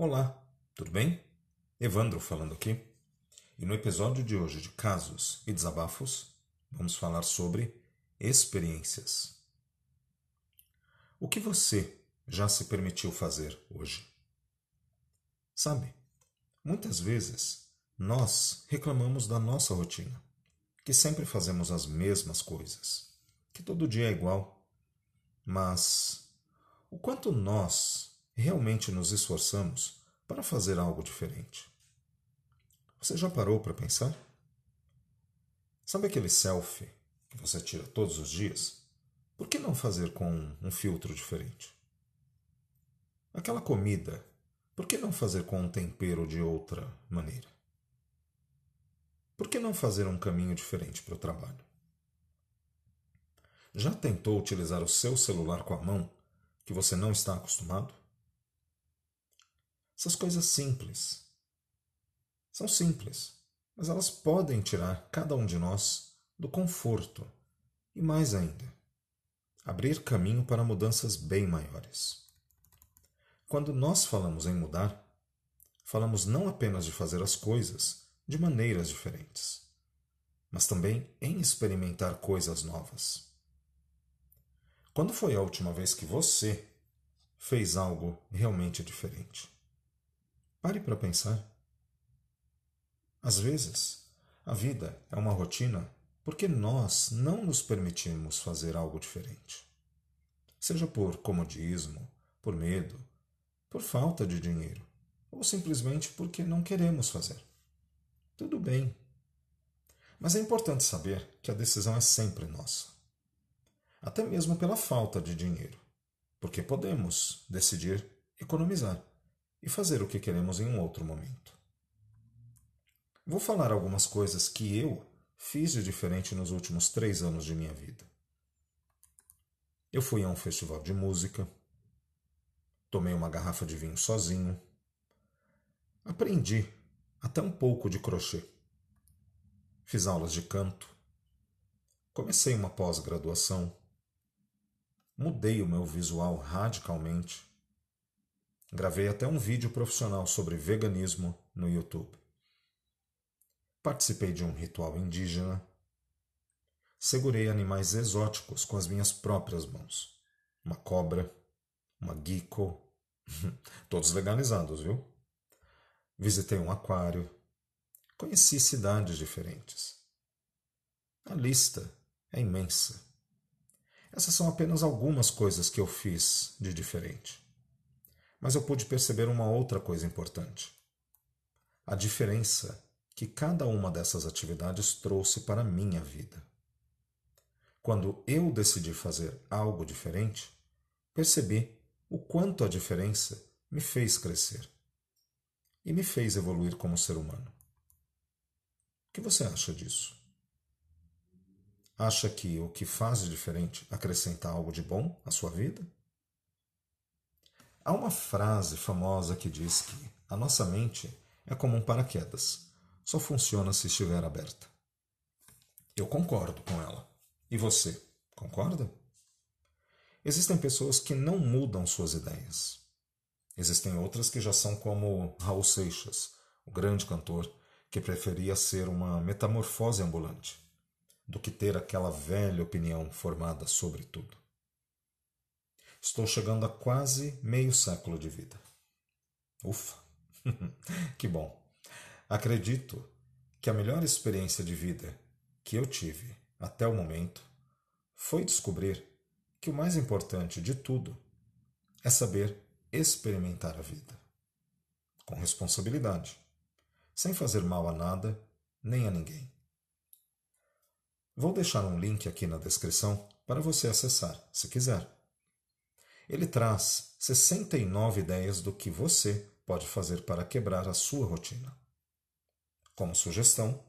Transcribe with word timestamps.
Olá, 0.00 0.40
tudo 0.76 0.92
bem? 0.92 1.20
Evandro 1.80 2.20
falando 2.20 2.54
aqui. 2.54 2.80
E 3.58 3.66
no 3.66 3.74
episódio 3.74 4.22
de 4.22 4.36
hoje 4.36 4.60
de 4.60 4.68
Casos 4.68 5.42
e 5.44 5.52
Desabafos, 5.52 6.36
vamos 6.70 6.94
falar 6.94 7.24
sobre 7.24 7.74
experiências. 8.20 9.42
O 11.18 11.26
que 11.26 11.40
você 11.40 12.00
já 12.28 12.48
se 12.48 12.66
permitiu 12.66 13.10
fazer 13.10 13.60
hoje? 13.68 14.06
Sabe, 15.52 15.92
muitas 16.62 17.00
vezes 17.00 17.68
nós 17.98 18.66
reclamamos 18.68 19.26
da 19.26 19.40
nossa 19.40 19.74
rotina, 19.74 20.22
que 20.84 20.94
sempre 20.94 21.26
fazemos 21.26 21.72
as 21.72 21.86
mesmas 21.86 22.40
coisas, 22.40 23.18
que 23.52 23.64
todo 23.64 23.88
dia 23.88 24.06
é 24.06 24.12
igual. 24.12 24.64
Mas 25.44 26.30
o 26.88 27.00
quanto 27.00 27.32
nós 27.32 28.07
realmente 28.42 28.92
nos 28.92 29.10
esforçamos 29.10 30.00
para 30.26 30.42
fazer 30.42 30.78
algo 30.78 31.02
diferente? 31.02 31.68
Você 33.00 33.16
já 33.16 33.28
parou 33.28 33.58
para 33.58 33.74
pensar? 33.74 34.16
Sabe 35.84 36.06
aquele 36.06 36.28
selfie 36.28 36.88
que 37.28 37.36
você 37.36 37.60
tira 37.60 37.84
todos 37.86 38.18
os 38.18 38.30
dias? 38.30 38.82
Por 39.36 39.48
que 39.48 39.58
não 39.58 39.74
fazer 39.74 40.12
com 40.12 40.56
um 40.62 40.70
filtro 40.70 41.14
diferente? 41.14 41.74
Aquela 43.34 43.60
comida, 43.60 44.24
por 44.74 44.86
que 44.86 44.98
não 44.98 45.12
fazer 45.12 45.44
com 45.44 45.60
um 45.60 45.68
tempero 45.68 46.26
de 46.26 46.40
outra 46.40 46.92
maneira? 47.08 47.48
Por 49.36 49.48
que 49.48 49.58
não 49.58 49.74
fazer 49.74 50.06
um 50.06 50.18
caminho 50.18 50.54
diferente 50.54 51.02
para 51.02 51.14
o 51.14 51.18
trabalho? 51.18 51.64
Já 53.74 53.94
tentou 53.94 54.38
utilizar 54.38 54.82
o 54.82 54.88
seu 54.88 55.16
celular 55.16 55.64
com 55.64 55.74
a 55.74 55.82
mão 55.82 56.10
que 56.64 56.72
você 56.72 56.96
não 56.96 57.12
está 57.12 57.34
acostumado? 57.34 57.94
Essas 59.98 60.14
coisas 60.14 60.44
simples 60.44 61.26
são 62.52 62.68
simples, 62.68 63.42
mas 63.76 63.88
elas 63.88 64.08
podem 64.08 64.62
tirar 64.62 65.08
cada 65.10 65.34
um 65.34 65.44
de 65.44 65.58
nós 65.58 66.12
do 66.38 66.48
conforto 66.48 67.26
e, 67.96 68.00
mais 68.00 68.32
ainda, 68.32 68.72
abrir 69.64 70.04
caminho 70.04 70.44
para 70.44 70.62
mudanças 70.62 71.16
bem 71.16 71.48
maiores. 71.48 72.28
Quando 73.48 73.72
nós 73.72 74.04
falamos 74.04 74.46
em 74.46 74.54
mudar, 74.54 75.04
falamos 75.84 76.24
não 76.26 76.46
apenas 76.46 76.84
de 76.84 76.92
fazer 76.92 77.20
as 77.20 77.34
coisas 77.34 78.08
de 78.24 78.38
maneiras 78.38 78.88
diferentes, 78.88 79.68
mas 80.48 80.68
também 80.68 81.10
em 81.20 81.40
experimentar 81.40 82.18
coisas 82.18 82.62
novas. 82.62 83.32
Quando 84.94 85.12
foi 85.12 85.34
a 85.34 85.40
última 85.40 85.72
vez 85.72 85.92
que 85.92 86.06
você 86.06 86.68
fez 87.36 87.76
algo 87.76 88.16
realmente 88.30 88.84
diferente? 88.84 89.57
Pare 90.60 90.80
para 90.80 90.96
pensar. 90.96 91.40
Às 93.22 93.38
vezes, 93.38 94.04
a 94.44 94.52
vida 94.52 95.00
é 95.10 95.16
uma 95.16 95.32
rotina 95.32 95.88
porque 96.24 96.48
nós 96.48 97.10
não 97.12 97.44
nos 97.44 97.62
permitimos 97.62 98.40
fazer 98.40 98.76
algo 98.76 98.98
diferente. 98.98 99.66
Seja 100.58 100.86
por 100.86 101.18
comodismo, 101.18 102.10
por 102.42 102.56
medo, 102.56 102.98
por 103.70 103.80
falta 103.80 104.26
de 104.26 104.40
dinheiro, 104.40 104.84
ou 105.30 105.44
simplesmente 105.44 106.08
porque 106.10 106.42
não 106.42 106.62
queremos 106.62 107.08
fazer. 107.08 107.40
Tudo 108.36 108.58
bem. 108.58 108.94
Mas 110.18 110.34
é 110.34 110.40
importante 110.40 110.82
saber 110.82 111.38
que 111.40 111.52
a 111.52 111.54
decisão 111.54 111.96
é 111.96 112.00
sempre 112.00 112.46
nossa. 112.46 112.88
Até 114.02 114.24
mesmo 114.24 114.56
pela 114.56 114.76
falta 114.76 115.20
de 115.20 115.36
dinheiro, 115.36 115.78
porque 116.40 116.62
podemos 116.62 117.44
decidir 117.48 118.04
economizar 118.40 119.00
e 119.62 119.68
fazer 119.68 120.02
o 120.02 120.06
que 120.06 120.20
queremos 120.20 120.60
em 120.60 120.66
um 120.66 120.80
outro 120.80 121.04
momento. 121.04 121.52
Vou 123.26 123.40
falar 123.40 123.72
algumas 123.72 124.06
coisas 124.06 124.48
que 124.48 124.78
eu 124.78 125.04
fiz 125.36 125.72
de 125.72 125.82
diferente 125.82 126.34
nos 126.34 126.50
últimos 126.50 126.88
três 126.88 127.22
anos 127.22 127.44
de 127.44 127.54
minha 127.54 127.72
vida. 127.72 128.04
Eu 129.92 130.02
fui 130.02 130.22
a 130.22 130.28
um 130.28 130.36
festival 130.36 130.82
de 130.82 130.92
música, 130.92 131.48
tomei 132.90 133.14
uma 133.14 133.30
garrafa 133.30 133.64
de 133.64 133.76
vinho 133.76 133.96
sozinho, 133.96 134.60
aprendi 136.04 136.68
até 137.20 137.40
um 137.40 137.50
pouco 137.50 137.88
de 137.88 137.98
crochê, 137.98 138.44
fiz 139.84 140.06
aulas 140.06 140.32
de 140.32 140.42
canto, 140.42 140.88
comecei 142.12 142.54
uma 142.54 142.68
pós-graduação, 142.68 143.74
mudei 145.16 145.62
o 145.62 145.66
meu 145.66 145.86
visual 145.86 146.36
radicalmente, 146.36 147.47
gravei 148.72 149.08
até 149.08 149.26
um 149.26 149.38
vídeo 149.38 149.70
profissional 149.70 150.26
sobre 150.26 150.56
veganismo 150.56 151.36
no 151.54 151.68
YouTube. 151.68 152.18
Participei 153.82 154.32
de 154.32 154.44
um 154.44 154.52
ritual 154.52 154.96
indígena. 154.96 155.66
Segurei 156.98 157.48
animais 157.48 157.94
exóticos 157.94 158.64
com 158.64 158.76
as 158.76 158.86
minhas 158.86 159.12
próprias 159.12 159.64
mãos. 159.64 160.18
Uma 160.64 160.76
cobra, 160.76 161.32
uma 162.00 162.14
gecko, 162.24 162.80
todos 163.88 164.12
legalizados, 164.12 164.80
viu? 164.80 165.04
Visitei 166.18 166.58
um 166.58 166.70
aquário. 166.70 167.30
Conheci 168.16 168.58
cidades 168.58 169.16
diferentes. 169.16 169.98
A 171.24 171.34
lista 171.34 171.94
é 172.32 172.40
imensa. 172.40 173.06
Essas 174.12 174.34
são 174.34 174.48
apenas 174.48 174.82
algumas 174.82 175.30
coisas 175.30 175.70
que 175.70 175.80
eu 175.80 175.86
fiz 175.86 176.56
de 176.58 176.74
diferente. 176.74 177.47
Mas 178.40 178.54
eu 178.54 178.62
pude 178.62 178.86
perceber 178.86 179.28
uma 179.28 179.48
outra 179.48 179.80
coisa 179.80 180.06
importante. 180.06 180.72
A 181.86 181.94
diferença 181.94 182.82
que 183.14 183.26
cada 183.26 183.66
uma 183.66 183.90
dessas 183.90 184.26
atividades 184.26 184.94
trouxe 184.94 185.40
para 185.40 185.62
a 185.62 185.64
minha 185.64 186.00
vida. 186.00 186.40
Quando 187.82 188.22
eu 188.26 188.52
decidi 188.52 188.94
fazer 188.94 189.40
algo 189.50 189.84
diferente, 189.84 190.50
percebi 191.12 191.76
o 192.08 192.18
quanto 192.18 192.64
a 192.64 192.68
diferença 192.68 193.44
me 193.70 193.80
fez 193.80 194.16
crescer 194.16 194.68
e 195.84 195.92
me 195.92 196.02
fez 196.02 196.36
evoluir 196.36 196.76
como 196.76 196.96
ser 196.96 197.16
humano. 197.16 197.50
O 199.08 199.12
que 199.12 199.20
você 199.20 199.44
acha 199.44 199.72
disso? 199.72 200.14
Acha 201.96 202.30
que 202.30 202.60
o 202.60 202.68
que 202.68 202.84
faz 202.84 203.22
de 203.22 203.30
diferente 203.30 203.86
acrescenta 203.90 204.48
algo 204.48 204.70
de 204.70 204.82
bom 204.82 205.20
à 205.24 205.30
sua 205.30 205.50
vida? 205.50 205.84
Há 207.88 207.92
uma 207.92 208.10
frase 208.10 208.76
famosa 208.76 209.34
que 209.34 209.48
diz 209.48 209.80
que 209.80 210.10
a 210.28 210.36
nossa 210.36 210.62
mente 210.66 211.10
é 211.46 211.54
como 211.54 211.74
um 211.74 211.80
paraquedas 211.80 212.66
só 213.02 213.18
funciona 213.18 213.72
se 213.72 213.86
estiver 213.86 214.22
aberta. 214.22 214.66
Eu 215.96 216.06
concordo 216.06 216.60
com 216.64 216.82
ela. 216.82 217.10
E 217.50 217.56
você, 217.56 217.98
concorda? 218.36 218.92
Existem 220.22 220.58
pessoas 220.58 221.00
que 221.00 221.14
não 221.14 221.38
mudam 221.38 221.86
suas 221.86 222.12
ideias. 222.12 222.80
Existem 223.56 223.96
outras 223.96 224.28
que 224.28 224.38
já 224.38 224.52
são 224.52 224.76
como 224.76 225.34
Raul 225.40 225.64
Seixas, 225.64 226.32
o 226.66 226.70
grande 226.70 227.06
cantor, 227.06 227.50
que 227.90 228.02
preferia 228.02 228.54
ser 228.54 228.86
uma 228.86 229.18
metamorfose 229.18 230.02
ambulante 230.02 230.62
do 231.26 231.40
que 231.40 231.50
ter 231.50 231.74
aquela 231.74 232.10
velha 232.10 232.62
opinião 232.62 233.10
formada 233.10 233.66
sobre 233.66 234.04
tudo. 234.04 234.36
Estou 236.00 236.26
chegando 236.26 236.64
a 236.64 236.68
quase 236.68 237.38
meio 237.42 237.72
século 237.72 238.18
de 238.18 238.28
vida. 238.28 238.60
Ufa! 239.64 239.96
que 241.18 241.26
bom! 241.26 241.60
Acredito 242.28 243.04
que 243.60 243.70
a 243.70 243.74
melhor 243.74 244.02
experiência 244.04 244.62
de 244.62 244.74
vida 244.74 245.18
que 245.64 245.76
eu 245.76 245.86
tive 245.86 246.36
até 246.58 246.86
o 246.86 246.94
momento 246.94 247.42
foi 248.14 248.44
descobrir 248.44 249.04
que 249.60 249.70
o 249.70 249.74
mais 249.74 249.96
importante 249.96 250.60
de 250.60 250.74
tudo 250.74 251.16
é 252.02 252.10
saber 252.10 252.62
experimentar 252.92 253.76
a 253.76 253.82
vida 253.82 254.18
com 255.28 255.34
responsabilidade, 255.34 256.40
sem 257.14 257.34
fazer 257.34 257.62
mal 257.62 257.86
a 257.86 257.92
nada 257.92 258.42
nem 258.82 259.06
a 259.06 259.10
ninguém. 259.10 259.52
Vou 261.36 261.52
deixar 261.52 261.84
um 261.84 261.98
link 261.98 262.26
aqui 262.26 262.46
na 262.46 262.56
descrição 262.56 263.28
para 263.46 263.60
você 263.60 263.88
acessar, 263.88 264.42
se 264.50 264.68
quiser. 264.68 265.17
Ele 266.28 266.46
traz 266.46 267.14
69 267.18 268.20
ideias 268.20 268.60
do 268.60 268.72
que 268.72 268.90
você 268.90 269.50
pode 269.64 269.86
fazer 269.86 270.22
para 270.22 270.44
quebrar 270.44 270.86
a 270.86 270.94
sua 270.94 271.26
rotina. 271.26 271.76
Como 272.94 273.14
sugestão, 273.14 273.82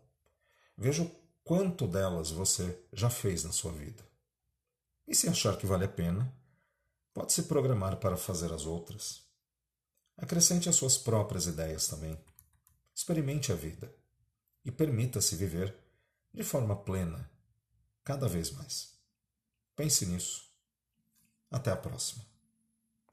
veja 0.77 1.03
o 1.03 1.11
quanto 1.43 1.87
delas 1.87 2.31
você 2.31 2.79
já 2.93 3.09
fez 3.09 3.43
na 3.43 3.51
sua 3.51 3.71
vida. 3.71 4.07
E 5.07 5.15
se 5.15 5.27
achar 5.27 5.57
que 5.57 5.65
vale 5.65 5.85
a 5.85 5.89
pena, 5.89 6.31
pode 7.13 7.33
se 7.33 7.43
programar 7.43 7.97
para 7.97 8.15
fazer 8.15 8.53
as 8.53 8.65
outras. 8.65 9.23
Acrescente 10.17 10.69
as 10.69 10.75
suas 10.75 10.97
próprias 10.97 11.47
ideias 11.47 11.87
também. 11.87 12.17
Experimente 12.93 13.51
a 13.51 13.55
vida 13.55 13.93
e 14.63 14.71
permita-se 14.71 15.35
viver 15.35 15.75
de 16.33 16.43
forma 16.43 16.75
plena, 16.75 17.29
cada 18.03 18.27
vez 18.27 18.51
mais. 18.51 18.93
Pense 19.75 20.05
nisso. 20.05 20.48
Até 21.51 21.71
a 21.71 21.75
próxima. 21.75 22.23